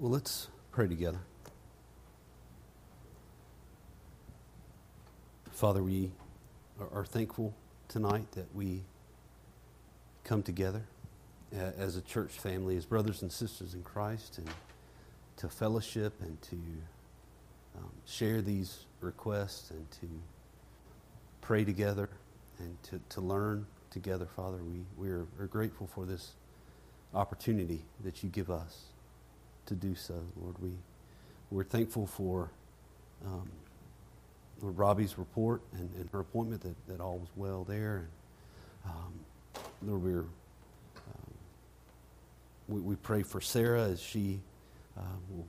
Well, 0.00 0.10
let's 0.10 0.48
pray 0.72 0.88
together. 0.88 1.20
Father, 5.52 5.84
we 5.84 6.10
are 6.92 7.04
thankful 7.04 7.54
tonight 7.86 8.26
that 8.32 8.52
we 8.56 8.82
come 10.24 10.42
together 10.42 10.82
as 11.52 11.96
a 11.96 12.00
church 12.00 12.32
family, 12.32 12.76
as 12.76 12.84
brothers 12.84 13.22
and 13.22 13.30
sisters 13.30 13.74
in 13.74 13.84
Christ, 13.84 14.38
and 14.38 14.50
to 15.36 15.48
fellowship 15.48 16.14
and 16.22 16.42
to 16.42 16.56
um, 17.76 17.92
share 18.04 18.42
these 18.42 18.86
requests 19.00 19.70
and 19.70 19.88
to 20.00 20.08
pray 21.40 21.64
together 21.64 22.08
and 22.58 22.82
to, 22.82 23.00
to 23.10 23.20
learn 23.20 23.64
together, 23.90 24.26
Father. 24.26 24.58
We, 24.58 24.84
we 24.98 25.08
are, 25.12 25.26
are 25.38 25.46
grateful 25.46 25.86
for 25.86 26.04
this 26.04 26.32
opportunity 27.14 27.84
that 28.02 28.24
you 28.24 28.28
give 28.28 28.50
us 28.50 28.86
to 29.66 29.74
do 29.74 29.94
so, 29.94 30.14
Lord. 30.40 30.56
We, 30.60 30.70
we're 31.50 31.64
thankful 31.64 32.06
for 32.06 32.50
um, 33.24 33.48
Lord 34.60 34.78
Robbie's 34.78 35.18
report 35.18 35.62
and, 35.72 35.90
and 35.96 36.08
her 36.10 36.20
appointment, 36.20 36.62
that, 36.62 36.74
that 36.88 37.00
all 37.00 37.18
was 37.18 37.28
well 37.36 37.64
there. 37.64 37.96
And, 37.96 38.92
um, 38.92 39.12
Lord, 39.82 40.02
we're, 40.02 40.20
um, 40.20 41.34
we, 42.68 42.80
we 42.80 42.96
pray 42.96 43.22
for 43.22 43.40
Sarah 43.40 43.84
as 43.84 44.00
she 44.00 44.40
uh, 44.96 45.02
will, 45.30 45.46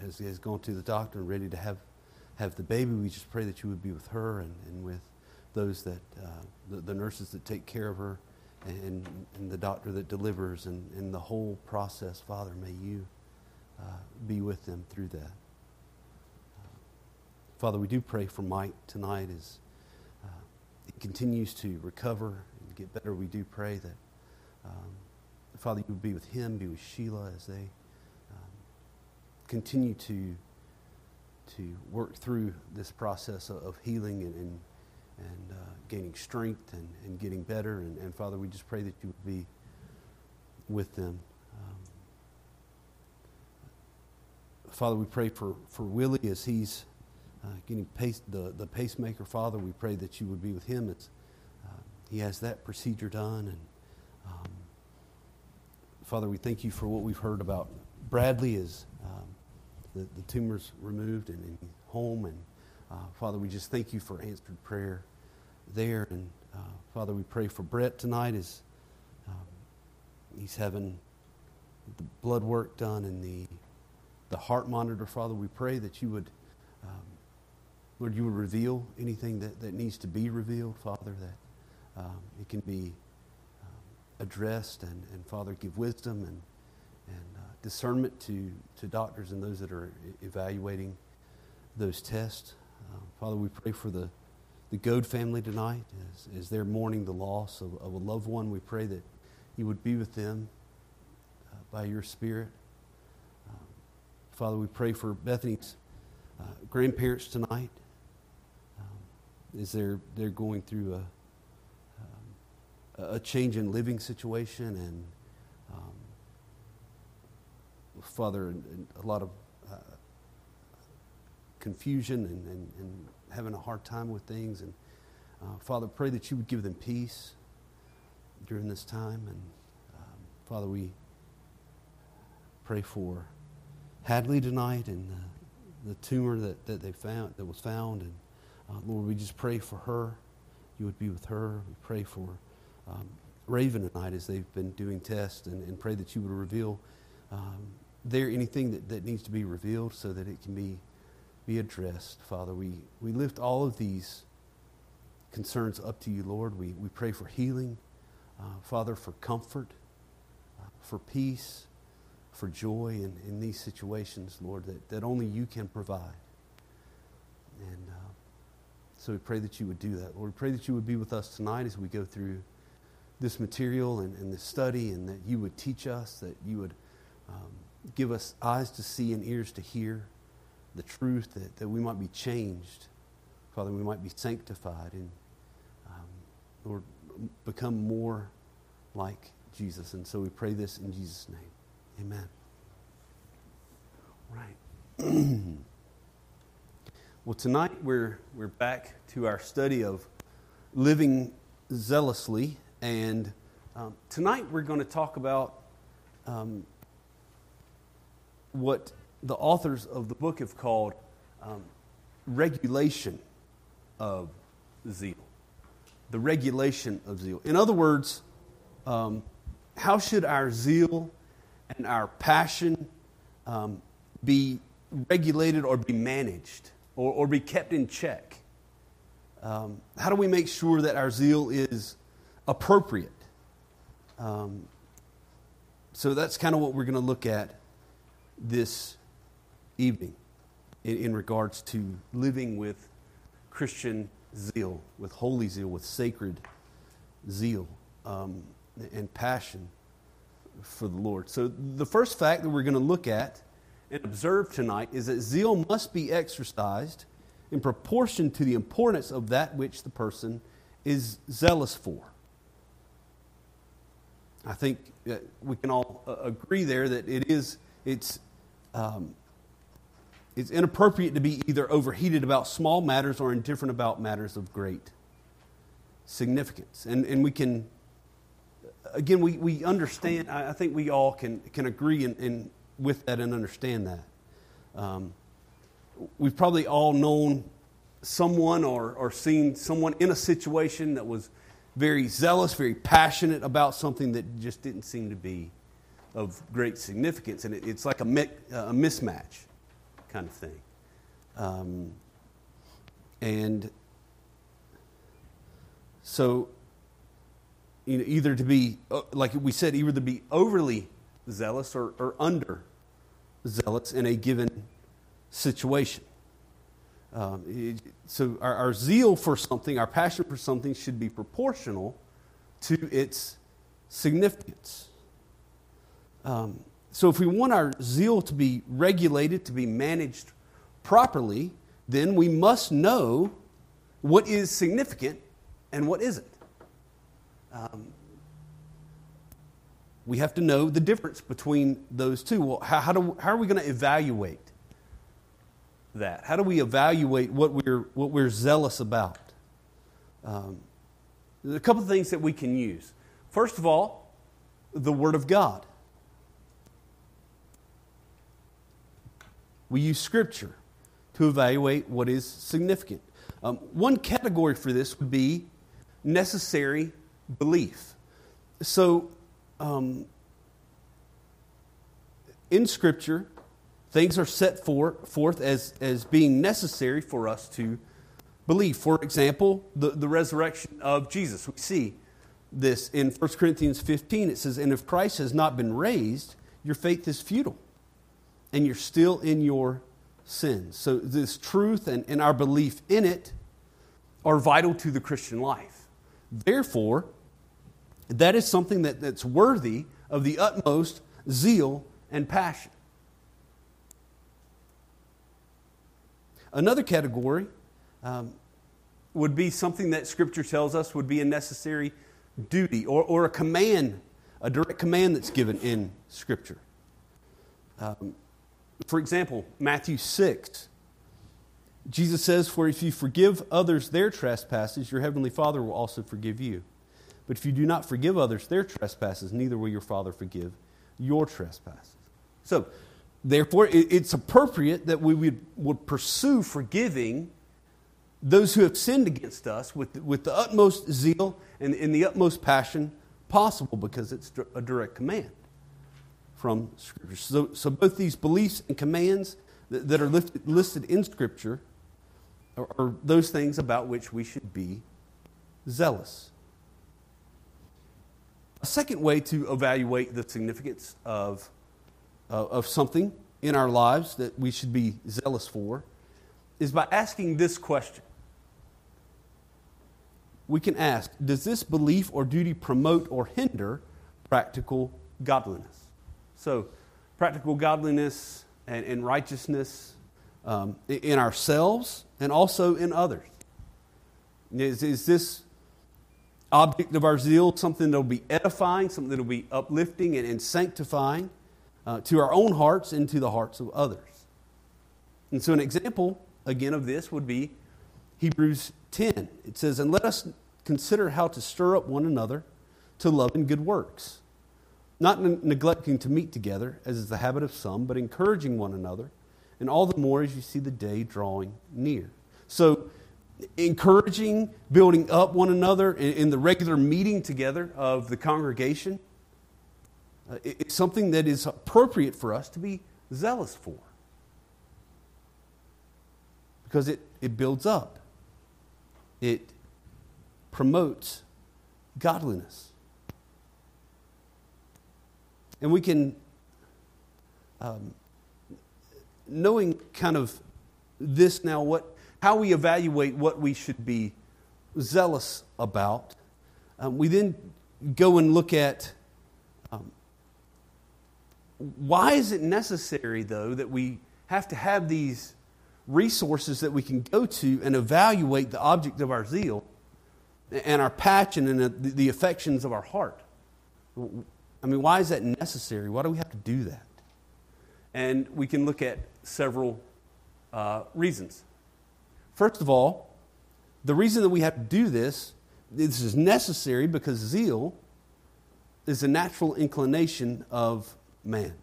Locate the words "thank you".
56.38-56.70, 63.70-64.00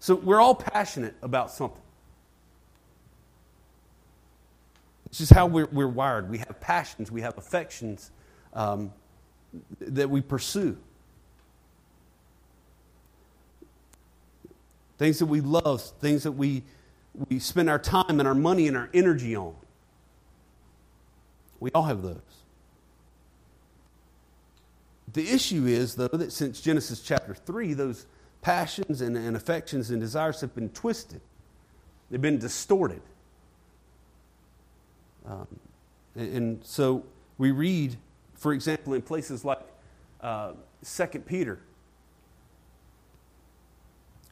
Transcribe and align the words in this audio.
So 0.00 0.14
we're 0.14 0.40
all 0.40 0.54
passionate 0.54 1.14
about 1.22 1.50
something. 1.50 1.80
It's 5.06 5.18
just 5.18 5.32
how 5.32 5.46
we're, 5.46 5.66
we're 5.66 5.88
wired. 5.88 6.28
We 6.28 6.38
have 6.38 6.60
passions, 6.60 7.10
we 7.10 7.20
have 7.20 7.38
affections 7.38 8.10
um, 8.52 8.92
that 9.80 10.10
we 10.10 10.20
pursue. 10.20 10.76
Things 14.98 15.18
that 15.20 15.26
we 15.26 15.40
love, 15.40 15.82
things 16.00 16.24
that 16.24 16.32
we, 16.32 16.64
we 17.28 17.38
spend 17.38 17.70
our 17.70 17.78
time 17.78 18.18
and 18.18 18.26
our 18.26 18.34
money 18.34 18.66
and 18.66 18.76
our 18.76 18.90
energy 18.92 19.36
on. 19.36 19.54
We 21.60 21.70
all 21.74 21.84
have 21.84 22.02
those. 22.02 22.20
The 25.12 25.30
issue 25.30 25.66
is, 25.66 25.94
though, 25.94 26.08
that 26.08 26.32
since 26.32 26.60
Genesis 26.60 27.00
chapter 27.00 27.34
3, 27.34 27.74
those 27.74 28.06
passions 28.42 29.00
and, 29.00 29.16
and 29.16 29.36
affections 29.36 29.90
and 29.90 30.00
desires 30.00 30.40
have 30.40 30.54
been 30.54 30.68
twisted, 30.70 31.20
they've 32.10 32.20
been 32.20 32.38
distorted. 32.38 33.00
Um, 35.24 35.46
and, 36.16 36.36
and, 36.36 36.64
so 36.64 37.04
we 37.38 37.52
read, 37.52 37.96
for 38.34 38.52
example, 38.52 38.92
in 38.92 39.02
places 39.02 39.44
like 39.44 39.62
uh, 40.20 40.52
2 40.84 41.06
Peter, 41.20 41.60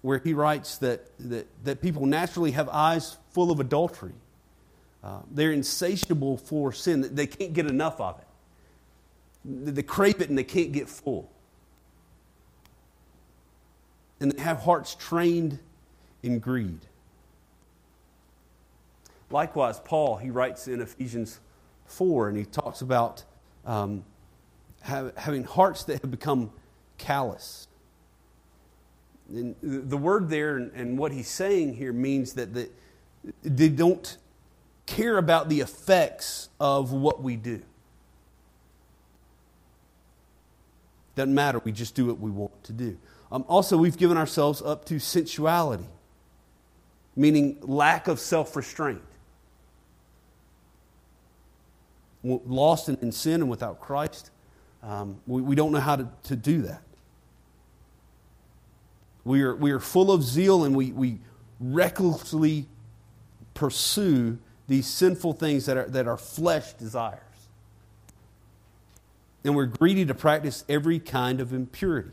where 0.02 0.18
he 0.18 0.35
writes 0.35 0.78
that, 0.78 1.06
that, 1.18 1.47
that 1.64 1.80
people 1.80 2.06
naturally 2.06 2.50
have 2.50 2.68
eyes 2.68 3.16
full 3.30 3.50
of 3.50 3.61
adultery. 3.61 4.12
Uh, 5.02 5.21
they're 5.30 5.52
insatiable 5.52 6.37
for 6.37 6.73
sin, 6.73 7.14
they 7.14 7.26
can't 7.26 7.52
get 7.52 7.66
enough 7.66 8.00
of 8.00 8.18
it. 8.18 8.26
They 9.75 9.82
crave 9.82 10.21
it 10.21 10.28
and 10.28 10.38
they 10.38 10.44
can't 10.44 10.73
get 10.73 10.88
full. 10.88 11.30
And 14.21 14.30
they 14.30 14.40
have 14.42 14.59
hearts 14.59 14.94
trained 14.94 15.59
in 16.23 16.38
greed. 16.38 16.78
Likewise, 19.30 19.80
Paul, 19.80 20.16
he 20.18 20.30
writes 20.30 20.68
in 20.68 20.80
Ephesians 20.80 21.40
4, 21.87 22.28
and 22.28 22.38
he 22.38 22.44
talks 22.44 22.82
about 22.82 23.25
um, 23.64 24.04
have, 24.82 25.16
having 25.16 25.44
hearts 25.44 25.85
that 25.85 26.02
have 26.02 26.11
become 26.11 26.52
callous. 26.99 27.66
And 29.32 29.56
the 29.62 29.96
word 29.96 30.28
there 30.28 30.56
and, 30.56 30.98
what 30.98 31.10
he's 31.10 31.28
saying 31.28 31.74
here 31.74 31.92
means 31.92 32.34
that 32.34 32.52
the, 32.52 32.68
they 33.42 33.70
don't 33.70 34.16
care 34.84 35.16
about 35.16 35.48
the 35.48 35.60
effects 35.60 36.50
of 36.60 36.92
what 36.92 37.22
we 37.22 37.36
do. 37.36 37.62
Doesn't 41.14 41.34
matter, 41.34 41.60
we 41.64 41.72
just 41.72 41.94
do 41.94 42.06
what 42.06 42.20
we 42.20 42.30
want 42.30 42.62
to 42.64 42.72
do. 42.72 42.98
Um, 43.30 43.44
also, 43.48 43.76
we've 43.78 43.96
given 43.96 44.18
ourselves 44.18 44.60
up 44.60 44.84
to 44.86 44.98
sensuality, 44.98 45.86
meaning 47.16 47.58
lack 47.62 48.08
of 48.08 48.20
self 48.20 48.54
restraint. 48.54 49.00
Lost 52.22 52.88
in, 52.88 52.96
in, 53.02 53.10
sin 53.10 53.40
and 53.40 53.50
without 53.50 53.80
Christ, 53.80 54.30
um, 54.82 55.20
we, 55.26 55.42
we 55.42 55.54
don't 55.54 55.72
know 55.72 55.80
how 55.80 55.96
to, 55.96 56.08
to 56.24 56.36
do 56.36 56.62
that. 56.62 56.82
We 59.25 59.43
are, 59.43 59.55
we 59.55 59.71
are 59.71 59.81
full 59.81 60.11
of 60.11 60.23
zeal 60.23 60.64
and 60.64 60.75
we, 60.75 60.93
we 60.93 61.19
recklessly 61.61 62.67
pursue 63.55 64.38
these 64.69 64.87
sinful 64.87 65.35
things 65.35 65.67
that, 65.67 65.76
are, 65.76 65.88
that 65.88 66.09
our 66.09 66.17
flesh 66.17 66.73
desires. 66.75 67.21
And 69.45 69.55
we're 69.57 69.67
greedy 69.67 70.05
to 70.07 70.14
practice 70.14 70.64
every 70.69 70.99
kind 70.99 71.41
of 71.41 71.52
impurity. 71.52 72.12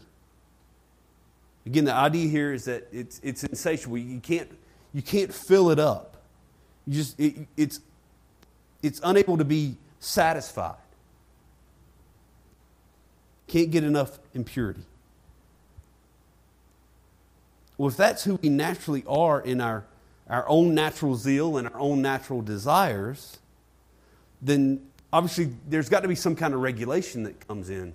Again, 1.65 1.85
the 1.85 1.93
idea 1.93 2.27
here 2.27 2.53
is 2.53 2.65
that 2.65 2.87
it's, 2.91 3.19
it's 3.23 3.43
insatiable. 3.43 3.97
You 3.97 4.19
can't, 4.19 4.49
you 4.93 5.01
can't 5.01 5.33
fill 5.33 5.69
it 5.69 5.79
up. 5.79 6.17
You 6.87 6.95
just, 6.95 7.19
it, 7.19 7.47
it's, 7.55 7.79
it's 8.81 8.99
unable 9.03 9.37
to 9.37 9.45
be 9.45 9.77
satisfied. 9.99 10.75
Can't 13.47 13.69
get 13.69 13.83
enough 13.83 14.19
impurity. 14.33 14.81
Well, 17.79 17.87
if 17.87 17.95
that's 17.95 18.25
who 18.25 18.35
we 18.35 18.49
naturally 18.49 19.05
are 19.07 19.39
in 19.39 19.61
our, 19.61 19.85
our 20.27 20.47
own 20.49 20.75
natural 20.75 21.15
zeal 21.15 21.55
and 21.55 21.65
our 21.65 21.79
own 21.79 22.01
natural 22.01 22.41
desires, 22.41 23.39
then 24.41 24.81
obviously 25.13 25.55
there's 25.65 25.87
got 25.87 26.01
to 26.01 26.09
be 26.09 26.15
some 26.15 26.35
kind 26.35 26.53
of 26.53 26.59
regulation 26.59 27.23
that 27.23 27.47
comes 27.47 27.69
in 27.69 27.93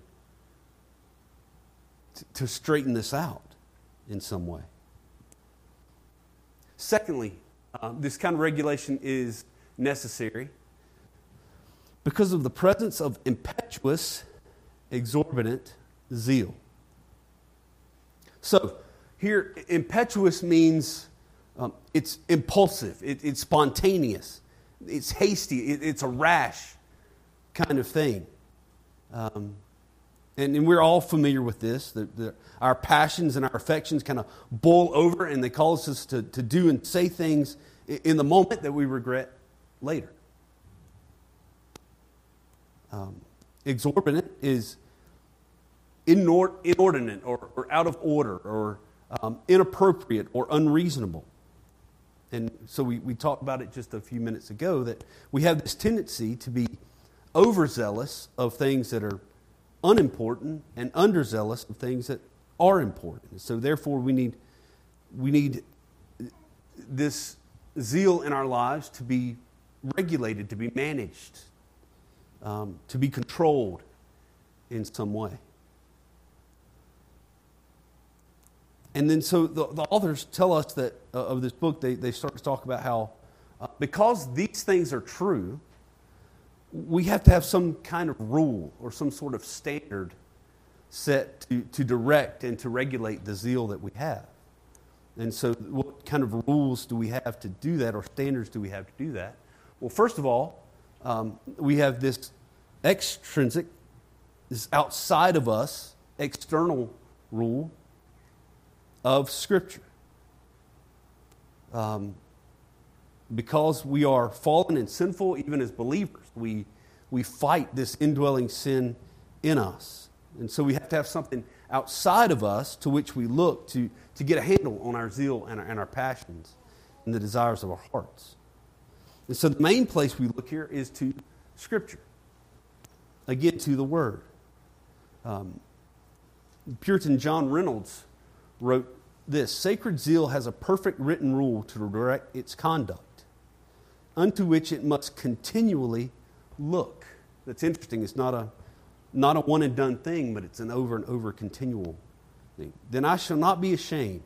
to, 2.14 2.24
to 2.32 2.46
straighten 2.46 2.94
this 2.94 3.12
out 3.12 3.42
in 4.08 4.22
some 4.22 4.46
way. 4.46 4.62
Secondly, 6.78 7.34
uh, 7.78 7.92
this 8.00 8.16
kind 8.16 8.32
of 8.32 8.40
regulation 8.40 8.98
is 9.02 9.44
necessary 9.76 10.48
because 12.04 12.32
of 12.32 12.42
the 12.42 12.48
presence 12.48 13.02
of 13.02 13.18
impetuous, 13.26 14.24
exorbitant 14.90 15.74
zeal. 16.10 16.54
So, 18.40 18.78
here, 19.24 19.54
impetuous 19.68 20.42
means 20.42 21.08
um, 21.58 21.72
it's 21.92 22.18
impulsive, 22.28 22.98
it, 23.02 23.24
it's 23.24 23.40
spontaneous, 23.40 24.40
it's 24.86 25.12
hasty, 25.12 25.72
it, 25.72 25.82
it's 25.82 26.02
a 26.02 26.08
rash 26.08 26.74
kind 27.54 27.78
of 27.78 27.86
thing. 27.86 28.26
Um, 29.12 29.54
and, 30.36 30.56
and, 30.56 30.66
we're 30.66 30.80
all 30.80 31.00
familiar 31.00 31.40
with 31.40 31.60
this. 31.60 31.92
The, 31.92 32.06
the, 32.06 32.34
our 32.60 32.74
passions 32.74 33.36
and 33.36 33.44
our 33.44 33.54
affections 33.54 34.02
kind 34.02 34.18
of 34.18 34.26
boil 34.50 34.90
over 34.92 35.26
and 35.26 35.42
they 35.42 35.50
cause 35.50 35.88
us 35.88 36.04
to, 36.06 36.22
to 36.22 36.42
do 36.42 36.68
and 36.68 36.84
say 36.84 37.08
things 37.08 37.56
in 37.86 38.16
the 38.16 38.24
moment 38.24 38.62
that 38.62 38.72
we 38.72 38.84
regret 38.86 39.30
later. 39.80 40.10
Um, 42.90 43.20
exorbitant 43.64 44.30
is 44.42 44.76
inordinate 46.06 47.22
or, 47.24 47.48
or, 47.56 47.66
out 47.70 47.86
of 47.86 47.96
order 48.00 48.36
or 48.36 48.78
um, 49.22 49.38
inappropriate 49.48 50.28
or 50.32 50.46
unreasonable. 50.50 51.24
And 52.32 52.50
so 52.66 52.82
we, 52.82 52.98
we 52.98 53.14
talked 53.14 53.42
about 53.42 53.62
it 53.62 53.72
just 53.72 53.94
a 53.94 54.00
few 54.00 54.20
minutes 54.20 54.50
ago 54.50 54.82
that 54.84 55.04
we 55.30 55.42
have 55.42 55.62
this 55.62 55.74
tendency 55.74 56.34
to 56.36 56.50
be 56.50 56.66
overzealous 57.34 58.28
of 58.36 58.54
things 58.54 58.90
that 58.90 59.02
are 59.04 59.20
unimportant 59.84 60.64
and 60.76 60.92
underzealous 60.94 61.68
of 61.68 61.76
things 61.76 62.06
that 62.06 62.20
are 62.58 62.80
important. 62.80 63.40
So 63.40 63.58
therefore 63.58 63.98
we 63.98 64.12
need 64.12 64.36
we 65.16 65.30
need 65.30 65.62
this 66.88 67.36
zeal 67.80 68.22
in 68.22 68.32
our 68.32 68.46
lives 68.46 68.88
to 68.90 69.04
be 69.04 69.36
regulated, 69.96 70.50
to 70.50 70.56
be 70.56 70.70
managed, 70.74 71.38
um, 72.42 72.78
to 72.88 72.98
be 72.98 73.08
controlled 73.08 73.82
in 74.70 74.84
some 74.84 75.12
way. 75.12 75.38
And 78.94 79.10
then, 79.10 79.20
so 79.20 79.46
the, 79.46 79.66
the 79.66 79.82
authors 79.82 80.24
tell 80.26 80.52
us 80.52 80.72
that 80.74 80.94
uh, 81.12 81.26
of 81.26 81.42
this 81.42 81.52
book, 81.52 81.80
they, 81.80 81.94
they 81.94 82.12
start 82.12 82.36
to 82.36 82.42
talk 82.42 82.64
about 82.64 82.82
how, 82.82 83.10
uh, 83.60 83.66
because 83.80 84.32
these 84.34 84.62
things 84.62 84.92
are 84.92 85.00
true, 85.00 85.60
we 86.72 87.04
have 87.04 87.22
to 87.24 87.30
have 87.30 87.44
some 87.44 87.74
kind 87.76 88.08
of 88.08 88.16
rule 88.20 88.72
or 88.80 88.92
some 88.92 89.10
sort 89.10 89.34
of 89.34 89.44
standard 89.44 90.14
set 90.90 91.40
to, 91.48 91.62
to 91.72 91.82
direct 91.82 92.44
and 92.44 92.56
to 92.60 92.68
regulate 92.68 93.24
the 93.24 93.34
zeal 93.34 93.66
that 93.66 93.80
we 93.80 93.90
have. 93.96 94.26
And 95.16 95.32
so, 95.32 95.52
what 95.54 96.04
kind 96.04 96.22
of 96.22 96.46
rules 96.48 96.86
do 96.86 96.96
we 96.96 97.08
have 97.08 97.38
to 97.40 97.48
do 97.48 97.76
that, 97.78 97.94
or 97.94 98.02
standards 98.02 98.48
do 98.48 98.60
we 98.60 98.68
have 98.70 98.86
to 98.86 98.92
do 98.98 99.12
that? 99.12 99.36
Well, 99.78 99.90
first 99.90 100.18
of 100.18 100.26
all, 100.26 100.64
um, 101.04 101.38
we 101.56 101.76
have 101.76 102.00
this 102.00 102.32
extrinsic, 102.84 103.66
this 104.48 104.68
outside 104.72 105.36
of 105.36 105.48
us, 105.48 105.94
external 106.18 106.92
rule 107.30 107.70
of 109.04 109.30
Scripture. 109.30 109.82
Um, 111.72 112.14
because 113.34 113.84
we 113.84 114.04
are 114.04 114.28
fallen 114.28 114.76
and 114.76 114.88
sinful, 114.88 115.38
even 115.38 115.60
as 115.60 115.70
believers, 115.70 116.24
we, 116.34 116.66
we 117.10 117.22
fight 117.22 117.74
this 117.74 117.96
indwelling 118.00 118.48
sin 118.48 118.96
in 119.42 119.58
us. 119.58 120.08
And 120.38 120.50
so 120.50 120.62
we 120.62 120.74
have 120.74 120.88
to 120.88 120.96
have 120.96 121.06
something 121.06 121.44
outside 121.70 122.30
of 122.30 122.42
us 122.42 122.76
to 122.76 122.90
which 122.90 123.16
we 123.16 123.26
look 123.26 123.68
to, 123.68 123.90
to 124.16 124.24
get 124.24 124.38
a 124.38 124.42
handle 124.42 124.80
on 124.82 124.94
our 124.94 125.10
zeal 125.10 125.46
and 125.46 125.60
our, 125.60 125.66
and 125.66 125.78
our 125.78 125.86
passions 125.86 126.54
and 127.04 127.14
the 127.14 127.20
desires 127.20 127.62
of 127.62 127.70
our 127.70 127.80
hearts. 127.92 128.36
And 129.28 129.36
so 129.36 129.48
the 129.48 129.60
main 129.60 129.86
place 129.86 130.18
we 130.18 130.28
look 130.28 130.48
here 130.48 130.68
is 130.70 130.90
to 130.90 131.14
Scripture. 131.56 132.00
Again, 133.26 133.58
to 133.58 133.74
the 133.74 133.84
Word. 133.84 134.22
Um, 135.24 135.60
Puritan 136.80 137.18
John 137.18 137.48
Reynolds 137.48 138.04
wrote 138.60 138.93
this 139.26 139.52
Sacred 139.52 139.98
zeal 139.98 140.28
has 140.28 140.46
a 140.46 140.52
perfect 140.52 141.00
written 141.00 141.34
rule 141.34 141.62
to 141.64 141.78
direct 141.78 142.34
its 142.36 142.54
conduct, 142.54 143.24
unto 144.16 144.44
which 144.44 144.72
it 144.72 144.84
must 144.84 145.16
continually 145.16 146.10
look. 146.58 147.06
That's 147.46 147.62
interesting. 147.62 148.02
It's 148.02 148.16
not 148.16 148.34
a, 148.34 148.50
not 149.12 149.36
a 149.36 149.40
one 149.40 149.62
and 149.62 149.74
done 149.74 149.98
thing, 149.98 150.34
but 150.34 150.44
it's 150.44 150.60
an 150.60 150.70
over 150.70 150.96
and 150.96 151.04
over 151.06 151.32
continual 151.32 151.96
thing. 152.56 152.72
Then 152.90 153.04
I 153.04 153.16
shall 153.16 153.36
not 153.36 153.60
be 153.60 153.72
ashamed 153.72 154.22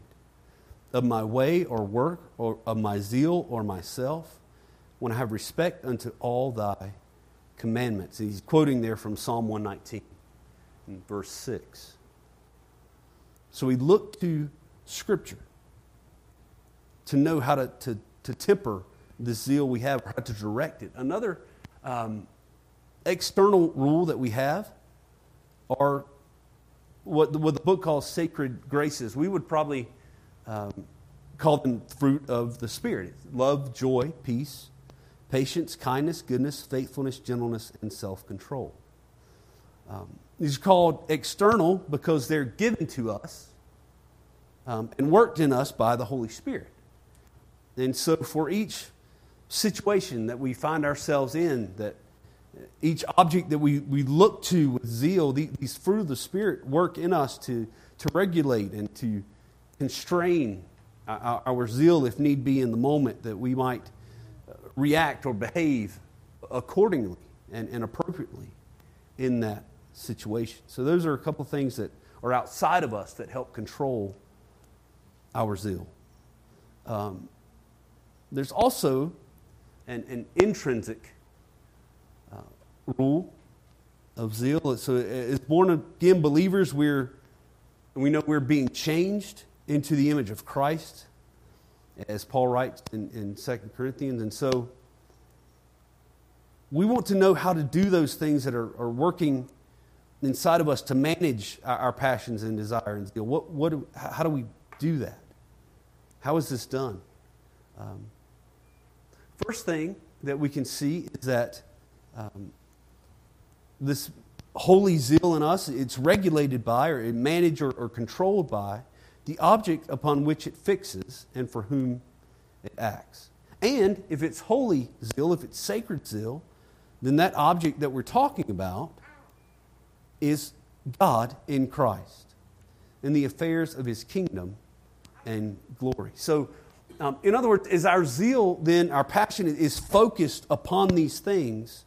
of 0.92 1.04
my 1.04 1.22
way 1.22 1.64
or 1.64 1.84
work, 1.84 2.20
or 2.38 2.58
of 2.66 2.78
my 2.78 2.98
zeal 2.98 3.46
or 3.50 3.62
myself, 3.62 4.38
when 4.98 5.12
I 5.12 5.16
have 5.16 5.32
respect 5.32 5.84
unto 5.84 6.12
all 6.18 6.50
thy 6.50 6.92
commandments. 7.56 8.18
He's 8.18 8.40
quoting 8.40 8.80
there 8.80 8.96
from 8.96 9.16
Psalm 9.16 9.48
119, 9.48 10.02
verse 11.06 11.30
6. 11.30 11.94
So 13.50 13.66
we 13.66 13.76
look 13.76 14.20
to 14.20 14.48
Scripture 14.88 15.38
to 17.06 17.16
know 17.16 17.40
how 17.40 17.54
to, 17.54 17.70
to, 17.80 17.98
to 18.22 18.34
temper 18.34 18.82
the 19.20 19.34
zeal 19.34 19.68
we 19.68 19.80
have, 19.80 20.04
how 20.04 20.12
to 20.12 20.32
direct 20.32 20.82
it. 20.82 20.90
Another 20.94 21.40
um, 21.84 22.26
external 23.04 23.68
rule 23.70 24.06
that 24.06 24.18
we 24.18 24.30
have 24.30 24.68
are 25.78 26.04
what 27.04 27.32
the, 27.32 27.38
what 27.38 27.54
the 27.54 27.60
book 27.60 27.82
calls 27.82 28.08
sacred 28.08 28.68
graces. 28.68 29.16
We 29.16 29.28
would 29.28 29.48
probably 29.48 29.88
um, 30.46 30.72
call 31.38 31.58
them 31.58 31.82
fruit 31.98 32.28
of 32.28 32.58
the 32.58 32.68
Spirit 32.68 33.14
love, 33.32 33.74
joy, 33.74 34.12
peace, 34.22 34.70
patience, 35.30 35.76
kindness, 35.76 36.22
goodness, 36.22 36.62
faithfulness, 36.62 37.18
gentleness, 37.18 37.72
and 37.80 37.92
self 37.92 38.26
control. 38.26 38.74
Um, 39.88 40.18
these 40.38 40.56
are 40.56 40.60
called 40.60 41.04
external 41.08 41.76
because 41.76 42.28
they're 42.28 42.44
given 42.44 42.86
to 42.88 43.10
us 43.10 43.48
um, 44.68 44.90
and 44.98 45.10
worked 45.10 45.40
in 45.40 45.52
us 45.52 45.72
by 45.72 45.96
the 45.96 46.04
Holy 46.04 46.28
Spirit. 46.28 46.68
And 47.76 47.96
so, 47.96 48.16
for 48.16 48.50
each 48.50 48.84
situation 49.48 50.26
that 50.26 50.38
we 50.38 50.52
find 50.52 50.84
ourselves 50.84 51.34
in, 51.34 51.74
that 51.76 51.96
each 52.82 53.04
object 53.16 53.50
that 53.50 53.58
we, 53.58 53.78
we 53.78 54.02
look 54.02 54.42
to 54.42 54.72
with 54.72 54.86
zeal, 54.86 55.32
these 55.32 55.76
fruit 55.76 56.00
of 56.00 56.08
the 56.08 56.16
Spirit 56.16 56.66
work 56.66 56.98
in 56.98 57.12
us 57.12 57.38
to, 57.38 57.66
to 57.98 58.08
regulate 58.12 58.72
and 58.72 58.94
to 58.96 59.24
constrain 59.78 60.62
our, 61.06 61.42
our 61.46 61.66
zeal, 61.66 62.04
if 62.04 62.18
need 62.18 62.44
be, 62.44 62.60
in 62.60 62.70
the 62.70 62.76
moment, 62.76 63.22
that 63.22 63.36
we 63.36 63.54
might 63.54 63.86
react 64.76 65.24
or 65.24 65.32
behave 65.32 65.98
accordingly 66.50 67.16
and, 67.52 67.68
and 67.70 67.82
appropriately 67.82 68.48
in 69.16 69.40
that 69.40 69.64
situation. 69.94 70.60
So, 70.66 70.84
those 70.84 71.06
are 71.06 71.14
a 71.14 71.18
couple 71.18 71.44
things 71.46 71.76
that 71.76 71.90
are 72.22 72.34
outside 72.34 72.84
of 72.84 72.92
us 72.92 73.14
that 73.14 73.30
help 73.30 73.54
control 73.54 74.14
our 75.34 75.56
zeal. 75.56 75.86
Um, 76.86 77.28
there's 78.32 78.52
also 78.52 79.12
an, 79.86 80.04
an 80.08 80.26
intrinsic 80.36 81.14
uh, 82.32 82.36
rule 82.98 83.32
of 84.16 84.34
zeal. 84.34 84.76
So, 84.76 84.96
as 84.96 85.38
born 85.38 85.70
again 85.70 86.20
believers, 86.20 86.74
we're, 86.74 87.14
we 87.94 88.10
know 88.10 88.22
we're 88.26 88.40
being 88.40 88.68
changed 88.68 89.44
into 89.66 89.94
the 89.94 90.10
image 90.10 90.30
of 90.30 90.44
Christ 90.44 91.06
as 92.08 92.24
Paul 92.24 92.48
writes 92.48 92.82
in, 92.92 93.10
in 93.10 93.34
2 93.34 93.58
Corinthians. 93.76 94.22
And 94.22 94.32
so 94.32 94.68
we 96.70 96.86
want 96.86 97.06
to 97.06 97.14
know 97.14 97.34
how 97.34 97.52
to 97.52 97.62
do 97.62 97.84
those 97.84 98.14
things 98.14 98.44
that 98.44 98.54
are, 98.54 98.78
are 98.80 98.90
working 98.90 99.48
inside 100.22 100.60
of 100.60 100.68
us 100.68 100.82
to 100.82 100.94
manage 100.94 101.58
our, 101.64 101.78
our 101.78 101.92
passions 101.92 102.42
and 102.42 102.56
desire 102.56 102.96
and 102.96 103.08
zeal. 103.08 103.24
What, 103.24 103.50
what, 103.50 103.74
how 103.96 104.22
do 104.22 104.30
we 104.30 104.44
do 104.78 104.98
that? 104.98 105.18
How 106.20 106.36
is 106.36 106.48
this 106.48 106.66
done? 106.66 107.00
Um, 107.78 108.04
first 109.36 109.64
thing 109.64 109.96
that 110.22 110.38
we 110.38 110.48
can 110.48 110.64
see 110.64 111.08
is 111.14 111.26
that 111.26 111.62
um, 112.16 112.52
this 113.80 114.10
holy 114.56 114.96
zeal 114.96 115.36
in 115.36 115.42
us, 115.42 115.68
it's 115.68 115.98
regulated 115.98 116.64
by 116.64 116.88
or 116.88 117.12
managed 117.12 117.62
or, 117.62 117.70
or 117.72 117.88
controlled 117.88 118.50
by 118.50 118.80
the 119.24 119.38
object 119.38 119.86
upon 119.88 120.24
which 120.24 120.46
it 120.46 120.56
fixes 120.56 121.26
and 121.34 121.48
for 121.48 121.62
whom 121.62 122.00
it 122.64 122.72
acts. 122.78 123.30
And 123.62 124.02
if 124.08 124.22
it's 124.22 124.40
holy 124.40 124.88
zeal, 125.04 125.32
if 125.32 125.44
it's 125.44 125.58
sacred 125.58 126.06
zeal, 126.06 126.42
then 127.02 127.16
that 127.16 127.34
object 127.36 127.80
that 127.80 127.90
we're 127.90 128.02
talking 128.02 128.50
about 128.50 128.90
is 130.20 130.52
God 130.98 131.36
in 131.46 131.68
Christ 131.68 132.34
and 133.02 133.14
the 133.14 133.24
affairs 133.24 133.74
of 133.74 133.86
his 133.86 134.02
kingdom 134.02 134.56
and 135.26 135.58
glory. 135.78 136.10
So, 136.14 136.48
um, 137.00 137.16
in 137.22 137.34
other 137.34 137.48
words, 137.48 137.68
is 137.68 137.84
our 137.84 138.04
zeal 138.04 138.56
then, 138.56 138.90
our 138.90 139.04
passion 139.04 139.46
is 139.46 139.78
focused 139.78 140.46
upon 140.50 140.88
these 140.88 141.20
things, 141.20 141.84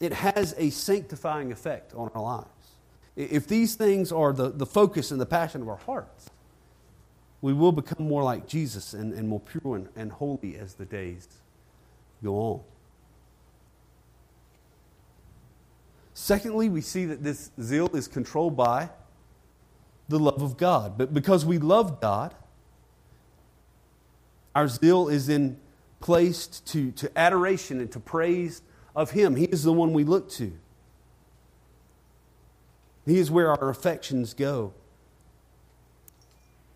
it 0.00 0.12
has 0.12 0.54
a 0.56 0.70
sanctifying 0.70 1.52
effect 1.52 1.94
on 1.94 2.10
our 2.14 2.22
lives. 2.22 2.48
If 3.16 3.48
these 3.48 3.74
things 3.74 4.12
are 4.12 4.32
the, 4.32 4.50
the 4.50 4.66
focus 4.66 5.10
and 5.10 5.20
the 5.20 5.26
passion 5.26 5.60
of 5.60 5.68
our 5.68 5.76
hearts, 5.76 6.30
we 7.40 7.52
will 7.52 7.72
become 7.72 8.06
more 8.06 8.22
like 8.22 8.46
Jesus 8.46 8.94
and, 8.94 9.12
and 9.12 9.28
more 9.28 9.40
pure 9.40 9.76
and, 9.76 9.88
and 9.96 10.12
holy 10.12 10.56
as 10.56 10.74
the 10.74 10.84
days 10.84 11.28
go 12.22 12.34
on. 12.34 12.60
Secondly, 16.14 16.68
we 16.68 16.80
see 16.80 17.04
that 17.04 17.22
this 17.22 17.50
zeal 17.60 17.94
is 17.94 18.08
controlled 18.08 18.56
by 18.56 18.90
the 20.08 20.18
love 20.18 20.42
of 20.42 20.56
God. 20.56 20.96
But 20.96 21.12
because 21.12 21.44
we 21.44 21.58
love 21.58 22.00
God, 22.00 22.34
our 24.54 24.68
zeal 24.68 25.08
is 25.08 25.28
in 25.28 25.58
placed 26.00 26.66
to, 26.68 26.90
to 26.92 27.18
adoration 27.18 27.80
and 27.80 27.90
to 27.92 28.00
praise 28.00 28.62
of 28.94 29.10
Him. 29.10 29.36
He 29.36 29.44
is 29.44 29.62
the 29.62 29.72
one 29.72 29.92
we 29.92 30.04
look 30.04 30.30
to. 30.32 30.52
He 33.06 33.18
is 33.18 33.30
where 33.30 33.50
our 33.50 33.68
affections 33.68 34.34
go. 34.34 34.72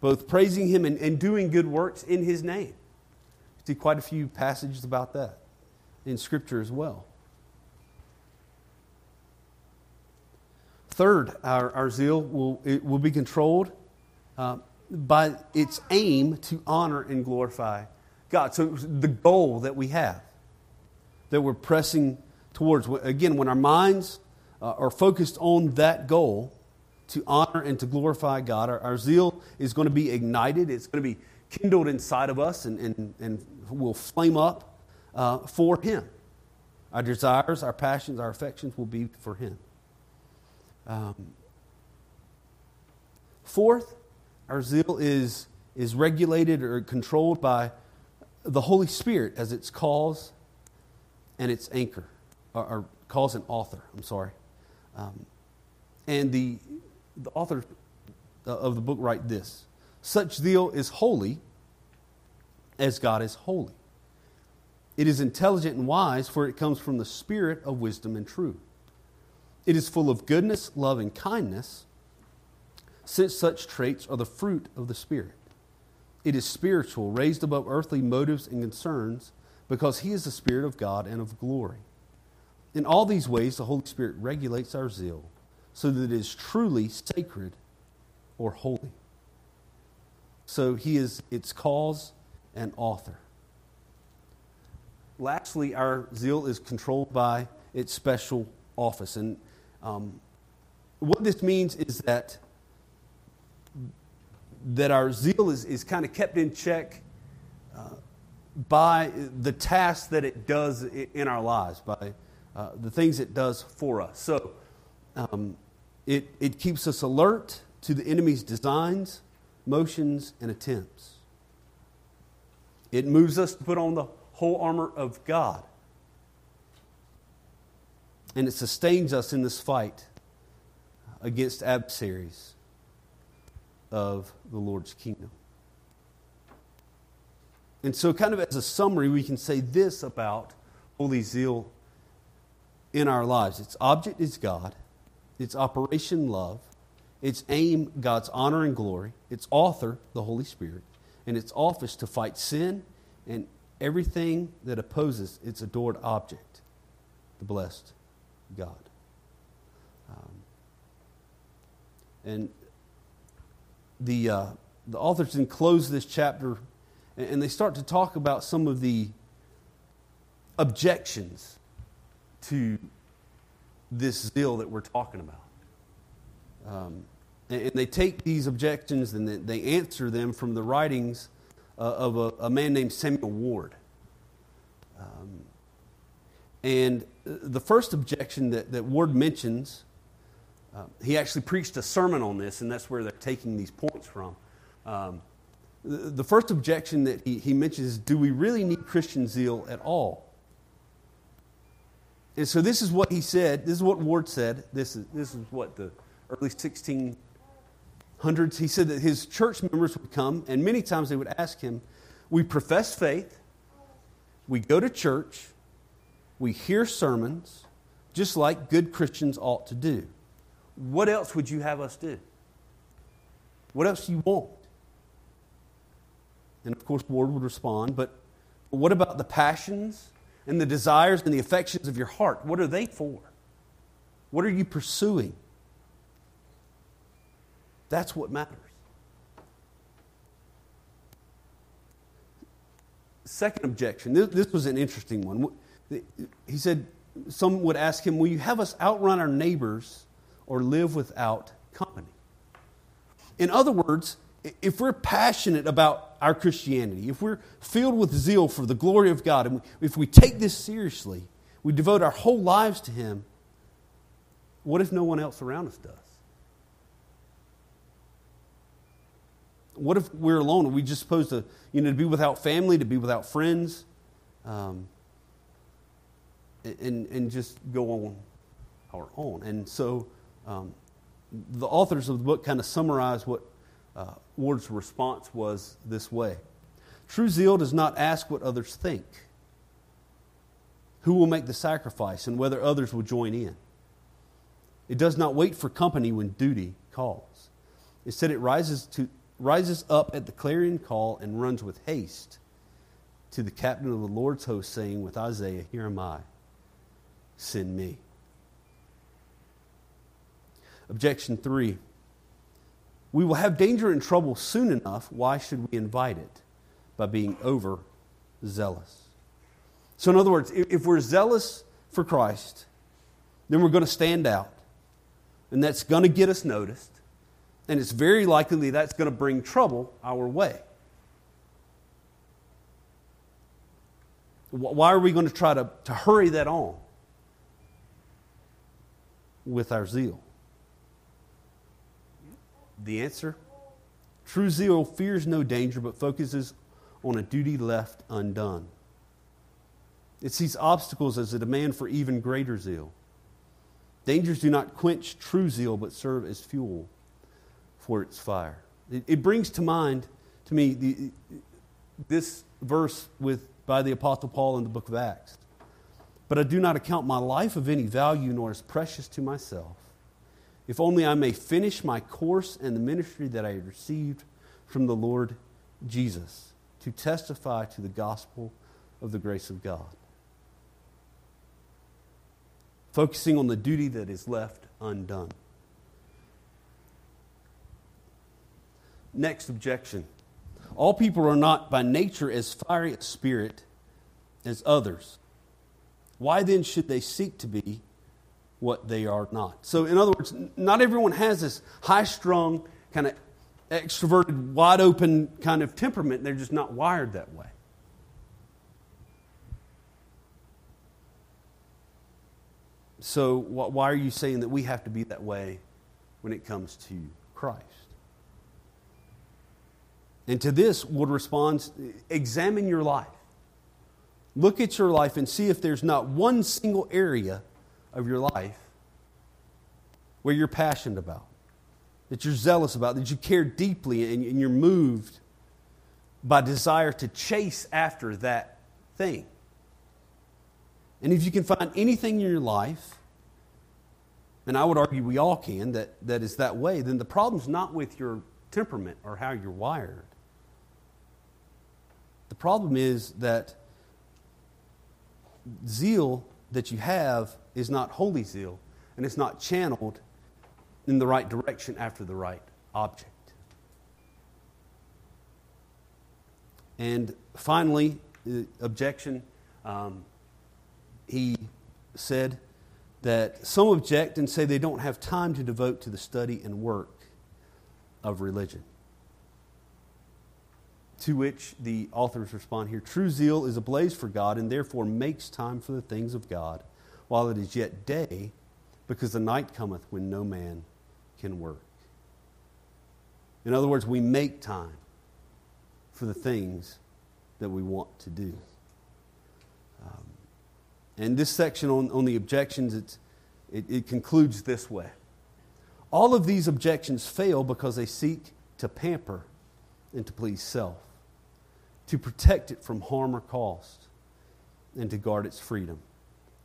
Both 0.01 0.27
praising 0.27 0.69
Him 0.69 0.85
and, 0.85 0.99
and 0.99 1.19
doing 1.19 1.51
good 1.51 1.67
works 1.67 2.03
in 2.03 2.25
His 2.25 2.43
name. 2.43 2.75
See 3.65 3.75
quite 3.75 3.99
a 3.99 4.03
few 4.03 4.27
passages 4.27 4.83
about 4.83 5.13
that 5.13 5.39
in 6.05 6.19
Scripture 6.19 6.61
as 6.61 6.73
well. 6.73 7.05
Third, 10.93 11.33
our, 11.43 11.73
our 11.73 11.91
zeal 11.91 12.21
will, 12.21 12.61
it 12.67 12.85
will 12.85 12.99
be 12.99 13.11
controlled 13.11 13.73
uh, 14.37 14.59
by 14.91 15.37
its 15.55 15.81
aim 15.91 16.37
to 16.37 16.63
honor 16.67 17.01
and 17.01 17.25
glorify 17.25 17.87
God. 18.29 18.55
So 18.55 18.67
the 18.67 19.09
goal 19.09 19.61
that 19.61 19.75
we 19.75 19.89
have, 19.89 20.21
that 21.31 21.41
we're 21.41 21.55
pressing 21.55 22.19
towards, 22.53 22.87
again, 23.03 23.39
when 23.39 23.49
our 23.49 23.55
minds 23.55 24.21
uh, 24.61 24.73
are 24.73 24.91
focused 24.91 25.39
on 25.41 25.75
that 25.77 26.07
goal 26.07 26.53
to 27.09 27.25
honor 27.27 27.63
and 27.63 27.81
to 27.81 27.87
glorify 27.87 28.43
God. 28.43 28.69
Our, 28.69 28.81
our 28.81 28.99
zeal 28.99 29.43
is 29.59 29.73
going 29.73 29.87
to 29.87 29.95
be 29.95 30.11
ignited, 30.11 30.69
it's 30.69 30.87
going 30.87 31.03
to 31.03 31.09
be 31.09 31.19
kindled 31.49 31.89
inside 31.89 32.29
of 32.29 32.39
us 32.39 32.67
and, 32.67 32.79
and, 32.79 33.15
and 33.19 33.47
will 33.71 33.95
flame 33.95 34.37
up 34.37 34.79
uh, 35.15 35.39
for 35.39 35.81
Him. 35.81 36.05
Our 36.93 37.03
desires, 37.03 37.63
our 37.63 37.73
passions, 37.73 38.21
our 38.21 38.29
affections 38.29 38.77
will 38.77 38.87
be 38.87 39.09
for 39.21 39.35
Him. 39.35 39.57
Um, 40.87 41.15
fourth, 43.45 43.95
our 44.49 44.63
zeal 44.63 44.99
is, 44.99 45.47
is 45.77 45.95
regulated 45.95 46.63
or 46.63 46.81
controlled 46.81 47.41
by 47.41 47.71
the 48.45 48.63
Holy 48.63 48.87
Spirit 48.87 49.35
as 49.37 49.53
its 49.53 49.71
cause 49.71 50.33
and 51.39 51.51
its 51.51 51.69
anchor, 51.73 52.05
or, 52.55 52.65
or 52.65 52.85
cause 53.09 53.35
and 53.35 53.45
author, 53.49 53.83
I'm 53.97 54.03
sorry. 54.03 54.31
Um, 54.97 55.27
and 56.07 56.33
the, 56.33 56.59
the 57.17 57.31
author 57.31 57.65
of 58.45 58.75
the 58.75 58.81
book 58.81 58.99
write 59.01 59.29
this 59.29 59.65
Such 60.03 60.37
zeal 60.37 60.71
is 60.71 60.89
holy 60.89 61.39
as 62.79 62.99
God 62.99 63.23
is 63.23 63.35
holy. 63.35 63.73
It 64.97 65.07
is 65.07 65.21
intelligent 65.21 65.77
and 65.77 65.87
wise, 65.87 66.29
for 66.29 66.49
it 66.49 66.57
comes 66.57 66.79
from 66.79 66.99
the 66.99 67.05
spirit 67.05 67.63
of 67.65 67.81
wisdom 67.81 68.17
and 68.17 68.27
truth. 68.27 68.59
It 69.65 69.77
is 69.77 69.89
full 69.89 70.11
of 70.11 70.27
goodness, 70.27 70.71
love, 70.75 70.99
and 70.99 71.15
kindness, 71.15 71.85
since 73.05 73.37
such 73.37 73.67
traits 73.67 74.07
are 74.09 74.17
the 74.17 74.27
fruit 74.27 74.67
of 74.77 74.89
the 74.89 74.95
Spirit. 74.95 75.33
It 76.25 76.35
is 76.35 76.45
spiritual, 76.45 77.11
raised 77.11 77.43
above 77.43 77.69
earthly 77.69 78.01
motives 78.01 78.47
and 78.47 78.63
concerns, 78.63 79.33
because 79.69 80.01
He 80.01 80.13
is 80.13 80.25
the 80.25 80.31
Spirit 80.31 80.65
of 80.65 80.77
God 80.77 81.07
and 81.07 81.21
of 81.21 81.39
glory. 81.39 81.79
In 82.75 82.87
all 82.87 83.05
these 83.07 83.29
ways, 83.29 83.57
the 83.57 83.67
Holy 83.67 83.85
Spirit 83.85 84.17
regulates 84.19 84.75
our 84.75 84.89
zeal 84.89 85.25
so 85.75 85.91
that 85.91 86.05
it 86.05 86.13
is 86.13 86.35
truly 86.35 86.89
sacred 86.89 87.53
or 88.39 88.53
holy. 88.53 88.93
So 90.47 90.75
he 90.75 90.97
is 90.97 91.23
its 91.31 91.53
cause 91.53 92.13
and 92.55 92.73
author. 92.77 93.19
Lastly, 95.19 95.75
our 95.75 96.09
zeal 96.15 96.47
is 96.47 96.59
controlled 96.59 97.13
by 97.13 97.47
its 97.73 97.93
special 97.93 98.47
office. 98.77 99.17
And 99.17 99.39
um, 99.83 100.21
what 101.01 101.25
this 101.25 101.43
means 101.43 101.75
is 101.77 101.99
that, 101.99 102.39
that 104.75 104.91
our 104.91 105.13
zeal 105.13 105.51
is, 105.51 105.65
is 105.65 105.83
kind 105.83 106.05
of 106.05 106.13
kept 106.13 106.37
in 106.39 106.55
check 106.55 107.01
uh, 107.77 107.91
by 108.69 109.11
the 109.41 109.53
tasks 109.53 110.07
that 110.09 110.25
it 110.25 110.47
does 110.47 110.85
in 110.85 111.27
our 111.27 111.43
lives, 111.43 111.81
by 111.81 112.13
uh, 112.55 112.71
the 112.81 112.91
things 112.91 113.19
it 113.19 113.35
does 113.35 113.63
for 113.63 114.01
us. 114.01 114.19
So 114.19 114.53
um, 115.17 115.57
it, 116.07 116.29
it 116.39 116.59
keeps 116.59 116.87
us 116.87 117.03
alert 117.03 117.63
to 117.83 117.95
the 117.95 118.07
enemy's 118.07 118.43
designs, 118.43 119.23
motions, 119.67 120.35
and 120.41 120.51
attempts. 120.51 121.15
It 122.93 123.07
moves 123.07 123.39
us 123.39 123.55
to 123.55 123.65
put 123.65 123.79
on 123.79 123.95
the 123.95 124.07
whole 124.35 124.61
armor 124.61 124.93
of 124.95 125.25
God. 125.25 125.65
And 128.35 128.49
it 128.49 128.53
sustains 128.53 129.13
us 129.13 129.33
in 129.33 129.43
this 129.43 129.61
fight 129.61 130.07
against 131.21 131.63
adversaries 131.63 132.55
of 133.91 134.33
the 134.51 134.59
Lord's 134.59 134.95
kingdom. 134.95 135.31
And 137.83 137.95
so, 137.95 138.13
kind 138.13 138.33
of 138.33 138.41
as 138.41 138.57
a 138.57 138.63
summary, 138.63 139.09
we 139.09 139.23
can 139.23 139.37
say 139.37 139.61
this 139.61 140.03
about 140.03 140.53
holy 140.99 141.23
zeal 141.23 141.71
in 142.93 143.09
our 143.09 143.25
lives. 143.25 143.61
Its 143.61 143.77
object 143.81 144.21
is 144.21 144.37
God, 144.37 144.75
its 145.39 145.57
operation, 145.57 146.29
love, 146.29 146.61
its 147.21 147.45
aim, 147.49 147.93
God's 148.01 148.29
honor 148.31 148.65
and 148.65 148.75
glory, 148.75 149.13
its 149.31 149.49
author, 149.51 149.99
the 150.13 150.23
Holy 150.23 150.45
Spirit, 150.45 150.83
and 151.27 151.37
its 151.37 151.53
office 151.55 151.97
to 151.97 152.07
fight 152.07 152.39
sin 152.39 152.85
and 153.27 153.47
everything 153.81 154.53
that 154.65 154.79
opposes 154.79 155.39
its 155.45 155.61
adored 155.61 155.97
object, 156.03 156.61
the 157.39 157.45
blessed 157.45 157.93
God. 158.57 158.77
Um, 160.11 160.31
and 162.25 162.49
the, 164.01 164.31
uh, 164.31 164.47
the 164.87 164.99
authors 164.99 165.35
then 165.35 165.47
close 165.47 165.91
this 165.91 166.05
chapter 166.05 166.59
and 167.17 167.43
they 167.43 167.49
start 167.49 167.75
to 167.75 167.83
talk 167.83 168.17
about 168.17 168.43
some 168.43 168.67
of 168.67 168.81
the 168.81 169.09
objections 170.59 171.59
to 172.43 172.79
this 173.91 174.31
zeal 174.33 174.57
that 174.57 174.71
we're 174.71 174.81
talking 174.81 175.21
about. 175.21 175.41
Um, 176.67 177.05
and 177.51 177.73
they 177.75 177.87
take 177.87 178.25
these 178.25 178.47
objections 178.47 179.13
and 179.13 179.47
they 179.47 179.63
answer 179.77 180.11
them 180.11 180.33
from 180.33 180.55
the 180.55 180.63
writings 180.63 181.29
uh, 181.79 181.83
of 181.83 182.17
a, 182.17 182.45
a, 182.45 182.51
man 182.51 182.73
named 182.73 182.93
Samuel 182.93 183.31
Ward. 183.31 183.75
Um, 184.99 185.45
and 186.63 187.05
the 187.25 187.61
first 187.61 187.93
objection 187.93 188.51
that, 188.51 188.73
that 188.73 188.85
Ward 188.85 189.15
mentions, 189.15 189.85
uh, 190.75 190.85
he 191.03 191.17
actually 191.17 191.43
preached 191.43 191.77
a 191.77 191.83
sermon 191.83 192.23
on 192.23 192.39
this, 192.39 192.61
and 192.61 192.71
that's 192.71 192.91
where 192.91 193.03
they're 193.03 193.13
taking 193.13 193.57
these 193.57 193.71
points 193.71 194.07
from. 194.07 194.37
Um, 194.87 195.23
the, 195.85 195.97
the 195.97 196.25
first 196.25 196.51
objection 196.51 197.05
that 197.05 197.23
he, 197.25 197.39
he 197.39 197.53
mentions 197.55 197.87
is 197.87 197.99
do 197.99 198.17
we 198.17 198.31
really 198.31 198.65
need 198.65 198.87
Christian 198.87 199.27
zeal 199.27 199.67
at 199.69 199.81
all? 199.81 200.27
And 202.37 202.49
so 202.49 202.63
this 202.63 202.81
is 202.81 202.91
what 202.91 203.13
he 203.13 203.21
said. 203.21 203.67
This 203.67 203.75
is 203.75 203.83
what 203.83 203.99
Ward 203.99 204.29
said. 204.29 204.65
This 204.73 204.97
is, 204.97 205.05
this 205.13 205.35
is 205.35 205.45
what 205.51 205.77
the 205.77 205.91
early 206.31 206.49
1600s. 206.49 207.17
He 208.59 208.67
said 208.67 208.89
that 208.89 209.01
his 209.01 209.27
church 209.27 209.63
members 209.63 209.97
would 209.97 210.11
come, 210.11 210.45
and 210.49 210.65
many 210.65 210.81
times 210.81 211.11
they 211.11 211.17
would 211.17 211.33
ask 211.37 211.61
him, 211.61 211.83
We 212.31 212.43
profess 212.43 212.95
faith, 212.95 213.39
we 214.49 214.61
go 214.61 214.81
to 214.81 214.89
church, 214.89 215.49
we 216.39 216.53
hear 216.53 216.85
sermons, 216.87 217.65
just 218.13 218.37
like 218.37 218.69
good 218.71 218.93
Christians 218.93 219.39
ought 219.41 219.67
to 219.69 219.75
do. 219.75 220.07
What 220.77 221.09
else 221.09 221.35
would 221.35 221.49
you 221.51 221.61
have 221.61 221.81
us 221.81 221.97
do? 221.97 222.19
What 223.73 223.87
else 223.87 224.07
do 224.07 224.13
you 224.13 224.23
want? 224.25 224.51
And 226.65 226.75
of 226.75 226.85
course, 226.85 227.03
Ward 227.09 227.33
would 227.33 227.43
respond, 227.43 227.97
but 227.97 228.13
what 228.71 228.93
about 228.93 229.19
the 229.19 229.25
passions 229.25 230.11
and 230.47 230.61
the 230.61 230.67
desires 230.67 231.23
and 231.23 231.33
the 231.33 231.39
affections 231.39 231.89
of 231.89 231.97
your 231.97 232.07
heart? 232.07 232.45
What 232.45 232.61
are 232.61 232.67
they 232.67 232.87
for? 232.87 233.21
What 234.31 234.45
are 234.45 234.51
you 234.51 234.65
pursuing? 234.65 235.35
That's 237.89 238.17
what 238.17 238.31
matters. 238.31 238.57
Second 243.25 243.65
objection 243.65 244.13
this, 244.15 244.29
this 244.29 244.53
was 244.53 244.67
an 244.67 244.77
interesting 244.77 245.23
one. 245.23 245.53
He 245.91 246.57
said, 246.57 246.87
Some 247.29 247.63
would 247.63 247.77
ask 247.77 248.07
him, 248.07 248.19
Will 248.19 248.29
you 248.29 248.39
have 248.39 248.61
us 248.61 248.75
outrun 248.81 249.21
our 249.21 249.29
neighbors 249.29 250.05
or 250.47 250.63
live 250.63 250.95
without 250.95 251.53
company? 251.73 252.07
In 253.39 253.51
other 253.51 253.73
words, 253.73 254.17
if 254.61 254.81
we're 254.81 254.93
passionate 254.93 255.67
about 255.67 256.17
our 256.21 256.35
Christianity, 256.35 257.09
if 257.09 257.23
we're 257.23 257.39
filled 257.61 257.97
with 257.97 258.13
zeal 258.13 258.49
for 258.49 258.67
the 258.67 258.75
glory 258.75 259.11
of 259.11 259.25
God, 259.25 259.47
and 259.47 259.63
if 259.81 259.97
we 259.97 260.07
take 260.07 260.39
this 260.39 260.57
seriously, 260.57 261.23
we 261.63 261.73
devote 261.73 262.03
our 262.03 262.11
whole 262.11 262.41
lives 262.41 262.81
to 262.83 262.91
Him, 262.91 263.25
what 264.65 264.81
if 264.81 264.93
no 264.93 265.05
one 265.05 265.21
else 265.21 265.43
around 265.43 265.69
us 265.69 265.77
does? 265.77 265.93
What 269.75 269.97
if 269.97 270.13
we're 270.15 270.39
alone? 270.39 270.67
Are 270.67 270.71
we 270.71 270.83
just 270.83 271.01
supposed 271.01 271.31
to, 271.31 271.45
you 271.73 271.81
know, 271.81 271.91
to 271.91 271.97
be 271.97 272.05
without 272.05 272.43
family, 272.43 272.79
to 272.79 272.85
be 272.85 272.97
without 272.97 273.27
friends, 273.27 273.85
um, 274.45 274.89
and, 276.65 277.07
and 277.09 277.31
just 277.31 277.59
go 277.73 277.91
on 277.91 278.17
our 278.93 279.09
own? 279.17 279.43
And 279.43 279.69
so 279.69 280.07
um, 280.47 280.75
the 281.33 281.67
authors 281.67 282.09
of 282.09 282.19
the 282.19 282.25
book 282.25 282.45
kind 282.45 282.61
of 282.61 282.67
summarize 282.67 283.27
what 283.27 283.43
uh, 283.97 284.15
Ward's 284.37 284.71
response 284.71 285.31
was 285.35 285.77
this 285.85 286.11
way 286.11 286.37
True 287.09 287.29
zeal 287.29 287.59
does 287.59 287.75
not 287.75 287.99
ask 287.99 288.31
what 288.31 288.43
others 288.43 288.75
think, 288.77 289.05
who 291.03 291.15
will 291.15 291.27
make 291.27 291.47
the 291.47 291.53
sacrifice, 291.53 292.27
and 292.27 292.39
whether 292.39 292.63
others 292.63 292.95
will 292.95 293.03
join 293.03 293.35
in. 293.35 293.57
It 294.89 294.99
does 294.99 295.17
not 295.17 295.35
wait 295.35 295.55
for 295.55 295.69
company 295.69 296.13
when 296.13 296.31
duty 296.31 296.75
calls. 296.91 297.51
Instead, 298.05 298.31
it 298.31 298.39
rises, 298.39 298.87
to, 298.87 299.09
rises 299.39 299.85
up 299.89 300.11
at 300.15 300.27
the 300.27 300.33
clarion 300.33 300.79
call 300.79 301.19
and 301.19 301.41
runs 301.41 301.63
with 301.63 301.81
haste 301.87 302.39
to 303.31 303.43
the 303.43 303.51
captain 303.51 303.93
of 303.93 304.01
the 304.01 304.07
Lord's 304.07 304.45
host, 304.45 304.73
saying 304.73 305.03
with 305.03 305.17
Isaiah, 305.17 305.65
Here 305.71 305.87
am 305.87 305.99
I, 305.99 306.19
send 307.43 307.77
me. 307.77 307.99
Objection 310.89 311.37
three 311.37 311.79
we 313.13 313.27
will 313.27 313.35
have 313.35 313.59
danger 313.59 313.93
and 313.93 314.03
trouble 314.03 314.35
soon 314.35 314.73
enough. 314.73 315.13
Why 315.13 315.37
should 315.37 315.71
we 315.71 315.77
invite 315.77 316.17
it? 316.17 316.41
By 316.97 317.07
being 317.07 317.37
over 317.43 317.79
zealous. 318.45 319.03
So, 319.99 320.11
in 320.11 320.17
other 320.17 320.31
words, 320.31 320.51
if 320.51 320.87
we're 320.87 321.01
zealous 321.01 321.63
for 321.91 322.05
Christ, 322.05 322.65
then 323.49 323.61
we're 323.61 323.69
going 323.69 323.85
to 323.85 323.91
stand 323.91 324.27
out. 324.27 324.53
And 325.51 325.63
that's 325.63 325.85
going 325.85 326.03
to 326.03 326.09
get 326.09 326.31
us 326.31 326.45
noticed. 326.45 326.91
And 327.69 327.79
it's 327.79 327.93
very 327.93 328.25
likely 328.25 328.71
that's 328.71 328.95
going 328.95 329.11
to 329.11 329.17
bring 329.17 329.43
trouble 329.43 329.93
our 330.03 330.27
way. 330.27 330.59
Why 334.51 334.93
are 334.93 334.99
we 334.99 335.13
going 335.13 335.29
to 335.29 335.35
try 335.35 335.55
to, 335.55 335.71
to 335.85 335.95
hurry 335.95 336.31
that 336.31 336.47
on 336.47 336.77
with 339.45 339.73
our 339.73 339.87
zeal? 339.87 340.21
The 342.83 343.03
answer? 343.03 343.37
True 344.27 344.51
zeal 344.51 344.85
fears 344.85 345.27
no 345.27 345.43
danger 345.43 345.81
but 345.81 345.95
focuses 345.95 346.55
on 347.03 347.19
a 347.19 347.23
duty 347.23 347.57
left 347.57 348.03
undone. 348.09 348.69
It 350.21 350.33
sees 350.33 350.57
obstacles 350.57 351.19
as 351.19 351.35
a 351.35 351.39
demand 351.39 351.75
for 351.77 351.89
even 351.89 352.21
greater 352.21 352.57
zeal. 352.57 352.93
Dangers 354.05 354.41
do 354.41 354.51
not 354.51 354.77
quench 354.77 355.19
true 355.19 355.51
zeal 355.51 355.77
but 355.77 355.93
serve 355.93 356.25
as 356.25 356.41
fuel 356.41 356.89
for 357.79 358.03
its 358.03 358.19
fire. 358.19 358.59
It, 358.91 359.05
it 359.07 359.23
brings 359.23 359.51
to 359.51 359.63
mind 359.63 360.07
to 360.47 360.55
me 360.55 360.75
the, 360.75 361.11
this 362.09 362.45
verse 362.61 363.09
with, 363.21 363.49
by 363.67 363.83
the 363.83 363.93
Apostle 363.93 364.29
Paul 364.29 364.59
in 364.59 364.65
the 364.65 364.71
book 364.71 364.89
of 364.89 364.95
Acts. 364.95 365.39
But 366.33 366.39
I 366.39 366.45
do 366.45 366.61
not 366.61 366.77
account 366.77 367.07
my 367.07 367.19
life 367.19 367.57
of 367.57 367.69
any 367.69 367.83
value 367.83 368.33
nor 368.33 368.51
as 368.51 368.63
precious 368.63 369.07
to 369.09 369.21
myself 369.21 369.77
if 370.67 370.81
only 370.81 371.05
I 371.05 371.13
may 371.13 371.33
finish 371.33 371.85
my 371.85 372.01
course 372.01 372.57
and 372.57 372.75
the 372.75 372.81
ministry 372.81 373.29
that 373.29 373.45
I 373.45 373.51
received 373.51 374.25
from 374.65 374.87
the 374.87 374.97
Lord 374.97 375.37
Jesus 375.87 376.55
to 376.81 376.91
testify 376.91 377.67
to 377.67 377.83
the 377.83 377.91
gospel 377.91 378.51
of 379.03 379.13
the 379.13 379.19
grace 379.19 379.51
of 379.51 379.63
God. 379.63 379.95
Focusing 382.93 383.37
on 383.37 383.49
the 383.49 383.57
duty 383.57 383.89
that 383.89 384.09
is 384.09 384.27
left 384.27 384.65
undone. 384.81 385.33
next 389.13 389.51
objection. 389.51 390.07
All 390.77 390.95
people 390.95 391.29
are 391.29 391.37
not 391.37 391.71
by 391.71 391.83
nature 391.83 392.31
as 392.31 392.55
fiery 392.55 392.95
a 392.95 393.03
spirit 393.03 393.65
as 394.47 394.63
others. 394.65 395.19
Why 396.23 396.45
then 396.45 396.63
should 396.63 396.87
they 396.87 397.01
seek 397.01 397.39
to 397.39 397.49
be 397.49 397.81
what 398.61 398.87
they 398.87 399.07
are 399.07 399.27
not? 399.33 399.67
So, 399.67 399.87
in 399.87 399.99
other 399.99 400.13
words, 400.13 400.33
not 400.57 400.81
everyone 400.81 401.11
has 401.11 401.41
this 401.41 401.63
high 401.83 402.05
strung, 402.05 402.63
kind 402.93 403.09
of 403.09 403.15
extroverted, 403.73 404.53
wide 404.53 404.81
open 404.81 405.33
kind 405.41 405.63
of 405.63 405.75
temperament. 405.75 406.23
They're 406.23 406.35
just 406.35 406.53
not 406.53 406.73
wired 406.73 407.15
that 407.15 407.35
way. 407.35 407.47
So, 413.01 413.39
why 413.39 413.91
are 413.91 413.97
you 413.97 414.13
saying 414.13 414.41
that 414.41 414.49
we 414.49 414.63
have 414.63 414.85
to 414.85 414.91
be 414.91 415.03
that 415.05 415.25
way 415.25 415.59
when 416.21 416.33
it 416.33 416.45
comes 416.45 416.77
to 416.89 416.95
Christ? 417.35 417.65
And 420.29 420.41
to 420.41 420.53
this, 420.53 420.85
Ward 420.85 421.09
responds 421.09 421.73
examine 422.09 422.69
your 422.69 422.85
life. 422.85 423.09
Look 424.35 424.61
at 424.61 424.79
your 424.79 424.91
life 424.91 425.17
and 425.17 425.29
see 425.29 425.49
if 425.49 425.61
there's 425.61 425.83
not 425.83 426.07
one 426.07 426.43
single 426.43 426.89
area 426.91 427.43
of 427.93 428.09
your 428.09 428.19
life 428.19 428.59
where 430.23 430.35
you're 430.35 430.49
passionate 430.49 430.99
about, 430.99 431.27
that 432.09 432.25
you're 432.25 432.35
zealous 432.35 432.75
about, 432.75 432.95
that 432.95 433.11
you 433.11 433.17
care 433.17 433.45
deeply 433.45 434.15
and, 434.15 434.41
you're 434.41 434.49
moved 434.49 435.19
by 436.25 436.41
desire 436.41 436.93
to 436.93 437.09
chase 437.09 437.67
after 437.73 438.17
that 438.17 438.59
thing. 438.97 439.27
And 441.03 441.13
if 441.13 441.25
you 441.25 441.31
can 441.31 441.43
find 441.43 441.71
anything 441.75 442.21
in 442.21 442.31
your 442.31 442.41
life, 442.41 442.97
and 444.47 444.57
I 444.57 444.65
would 444.65 444.79
argue 444.79 445.03
we 445.03 445.19
all 445.19 445.37
can, 445.37 445.73
that, 445.73 445.95
that 446.07 446.23
is 446.23 446.37
that 446.37 446.57
way, 446.57 446.81
then 446.81 446.99
the 446.99 447.05
problem's 447.05 447.49
not 447.49 447.75
with 447.75 447.99
your 447.99 448.23
temperament 448.51 448.97
or 449.03 449.17
how 449.17 449.33
you're 449.33 449.51
wired. 449.51 450.05
The 452.29 452.35
problem 452.37 452.77
is 452.77 453.11
that 453.13 453.55
zeal 455.67 456.25
that 456.51 456.71
you 456.71 456.79
have 456.79 457.37
is 457.55 457.71
not 457.71 457.91
holy 457.91 458.23
zeal, 458.23 458.59
and 458.97 459.07
it's 459.07 459.17
not 459.17 459.41
channeled 459.41 460.01
in 460.87 460.99
the 460.99 461.07
right 461.07 461.29
direction 461.29 461.77
after 461.79 462.05
the 462.05 462.15
right 462.15 462.43
object. 462.75 463.11
And 466.79 467.15
finally, 467.35 467.99
objection, 468.61 469.23
um, 469.65 470.05
he 471.07 471.37
said 471.95 472.39
that 473.03 473.47
some 473.47 473.69
object 473.69 474.19
and 474.19 474.29
say 474.29 474.45
they 474.45 474.59
don't 474.59 474.79
have 474.79 474.99
time 474.99 475.35
to 475.35 475.43
devote 475.43 475.81
to 475.83 475.91
the 475.91 475.99
study 475.99 476.41
and 476.45 476.63
work 476.63 477.07
of 478.03 478.21
religion. 478.21 478.63
To 481.03 481.17
which 481.17 481.55
the 481.59 481.89
authors 481.91 482.33
respond 482.33 482.69
here 482.69 482.79
True 482.79 483.11
zeal 483.11 483.45
is 483.45 483.57
ablaze 483.57 483.93
for 483.93 484.07
God 484.07 484.39
and 484.39 484.53
therefore 484.53 484.85
makes 484.85 485.29
time 485.29 485.61
for 485.61 485.73
the 485.73 485.83
things 485.83 486.15
of 486.15 486.29
God 486.29 486.63
while 487.09 487.29
it 487.29 487.37
is 487.37 487.57
yet 487.57 487.85
day, 487.85 488.31
because 488.87 489.13
the 489.13 489.21
night 489.21 489.53
cometh 489.53 489.85
when 489.91 490.09
no 490.09 490.23
man 490.23 490.63
can 491.21 491.41
work. 491.41 491.61
In 493.45 493.53
other 493.53 493.67
words, 493.67 493.85
we 493.85 494.01
make 494.01 494.41
time 494.41 494.75
for 495.93 496.07
the 496.07 496.15
things 496.15 496.79
that 497.41 497.49
we 497.49 497.63
want 497.63 497.99
to 497.99 498.09
do. 498.09 498.33
Um, 499.85 500.05
and 500.97 501.17
this 501.17 501.31
section 501.31 501.69
on, 501.69 501.91
on 501.91 502.05
the 502.05 502.15
objections, 502.15 502.75
it, 502.75 502.99
it 503.69 503.89
concludes 503.89 504.43
this 504.43 504.71
way 504.71 504.91
All 505.91 506.15
of 506.15 506.27
these 506.27 506.47
objections 506.47 507.09
fail 507.09 507.43
because 507.43 507.75
they 507.75 507.87
seek 507.87 508.27
to 508.59 508.69
pamper 508.69 509.25
and 509.93 510.07
to 510.07 510.13
please 510.13 510.41
self 510.41 510.77
to 511.93 511.99
protect 511.99 512.51
it 512.51 512.65
from 512.65 512.81
harm 512.81 513.15
or 513.15 513.21
cost, 513.21 513.89
and 514.81 514.91
to 514.91 514.97
guard 514.97 515.27
its 515.27 515.39
freedom. 515.39 515.79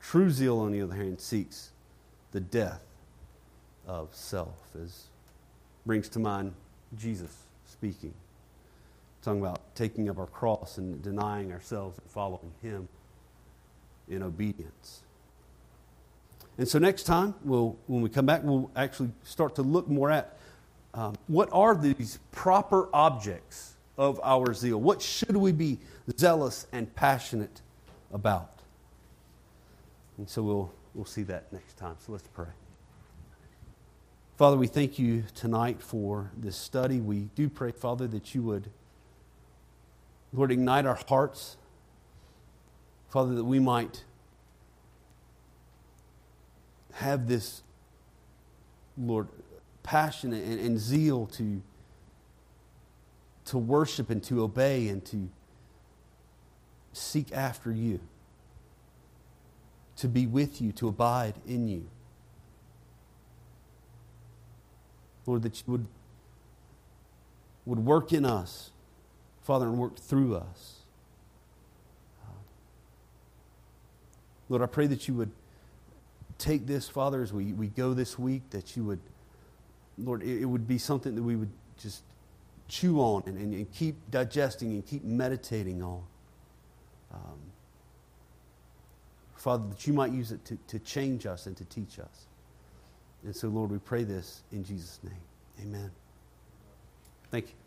True 0.01 0.29
zeal, 0.29 0.59
on 0.59 0.73
the 0.73 0.81
other 0.81 0.93
hand, 0.93 1.21
seeks 1.21 1.69
the 2.33 2.41
death 2.41 2.81
of 3.87 4.13
self, 4.13 4.57
as 4.83 5.03
brings 5.85 6.09
to 6.09 6.19
mind 6.19 6.51
Jesus 6.97 7.33
speaking, 7.65 8.13
talking 9.21 9.39
about 9.39 9.73
taking 9.73 10.09
up 10.09 10.17
our 10.17 10.25
cross 10.25 10.79
and 10.79 11.01
denying 11.01 11.53
ourselves 11.53 11.97
and 11.97 12.11
following 12.11 12.51
Him 12.61 12.89
in 14.09 14.23
obedience. 14.23 15.03
And 16.57 16.67
so 16.67 16.77
next 16.77 17.03
time, 17.03 17.35
we'll, 17.45 17.77
when 17.87 18.01
we 18.01 18.09
come 18.09 18.25
back, 18.25 18.41
we'll 18.43 18.69
actually 18.75 19.11
start 19.23 19.55
to 19.55 19.61
look 19.61 19.87
more 19.87 20.11
at 20.11 20.37
um, 20.93 21.15
what 21.27 21.47
are 21.53 21.73
these 21.73 22.19
proper 22.33 22.89
objects 22.93 23.75
of 23.97 24.19
our 24.23 24.53
zeal? 24.53 24.79
What 24.79 25.01
should 25.01 25.35
we 25.35 25.51
be 25.51 25.79
zealous 26.17 26.67
and 26.71 26.93
passionate 26.95 27.61
about? 28.13 28.59
And 30.17 30.29
so 30.29 30.43
we'll, 30.43 30.71
we'll 30.93 31.05
see 31.05 31.23
that 31.23 31.51
next 31.51 31.77
time. 31.77 31.95
So 32.05 32.11
let's 32.11 32.27
pray. 32.27 32.47
Father, 34.37 34.55
we 34.55 34.67
thank 34.67 34.99
you 34.99 35.23
tonight 35.33 35.81
for 35.81 36.29
this 36.37 36.55
study. 36.55 36.99
We 36.99 37.29
do 37.35 37.49
pray, 37.49 37.71
Father, 37.71 38.07
that 38.07 38.35
you 38.35 38.43
would, 38.43 38.69
Lord, 40.31 40.51
ignite 40.51 40.85
our 40.85 40.99
hearts. 41.09 41.57
Father, 43.09 43.33
that 43.33 43.45
we 43.45 43.59
might 43.59 44.03
have 46.93 47.27
this, 47.27 47.63
Lord, 48.97 49.27
passion 49.81 50.33
and, 50.33 50.59
and 50.59 50.79
zeal 50.79 51.25
to 51.27 51.61
to 53.47 53.57
worship 53.57 54.09
and 54.09 54.21
to 54.23 54.43
obey 54.43 54.87
and 54.89 55.03
to 55.05 55.29
seek 56.93 57.31
after 57.31 57.71
you, 57.71 57.99
to 59.95 60.07
be 60.07 60.27
with 60.27 60.61
you, 60.61 60.71
to 60.73 60.87
abide 60.87 61.35
in 61.47 61.67
you. 61.67 61.87
Lord, 65.25 65.41
that 65.43 65.57
you 65.57 65.63
would, 65.67 65.85
would 67.65 67.79
work 67.79 68.13
in 68.13 68.25
us, 68.25 68.71
Father, 69.43 69.65
and 69.65 69.77
work 69.77 69.97
through 69.97 70.35
us. 70.35 70.75
Lord, 74.49 74.61
I 74.61 74.65
pray 74.65 74.87
that 74.87 75.07
you 75.07 75.13
would 75.15 75.31
take 76.37 76.67
this, 76.67 76.87
Father, 76.87 77.21
as 77.21 77.33
we, 77.33 77.51
we 77.51 77.67
go 77.67 77.93
this 77.93 78.17
week, 78.17 78.49
that 78.51 78.77
you 78.77 78.83
would, 78.85 78.99
Lord, 79.97 80.23
it, 80.23 80.41
it 80.41 80.45
would 80.45 80.67
be 80.67 80.77
something 80.77 81.15
that 81.15 81.23
we 81.23 81.35
would 81.35 81.51
just 81.77 82.03
chew 82.67 82.99
on 82.99 83.23
and, 83.25 83.37
and, 83.37 83.53
and 83.53 83.71
keep 83.71 83.95
digesting 84.11 84.71
and 84.71 84.85
keep 84.85 85.03
meditating 85.03 85.81
on. 85.81 86.03
Um, 87.13 87.39
Father, 89.35 89.67
that 89.69 89.87
you 89.87 89.93
might 89.93 90.11
use 90.11 90.31
it 90.31 90.43
to, 90.45 90.57
to 90.67 90.79
change 90.79 91.25
us 91.25 91.45
and 91.45 91.55
to 91.57 91.65
teach 91.65 91.99
us. 91.99 92.25
And 93.23 93.35
so, 93.35 93.47
Lord, 93.47 93.71
we 93.71 93.77
pray 93.77 94.03
this 94.03 94.41
in 94.51 94.63
Jesus' 94.63 94.99
name. 95.03 95.13
Amen. 95.61 95.91
Thank 97.31 97.49
you. 97.49 97.66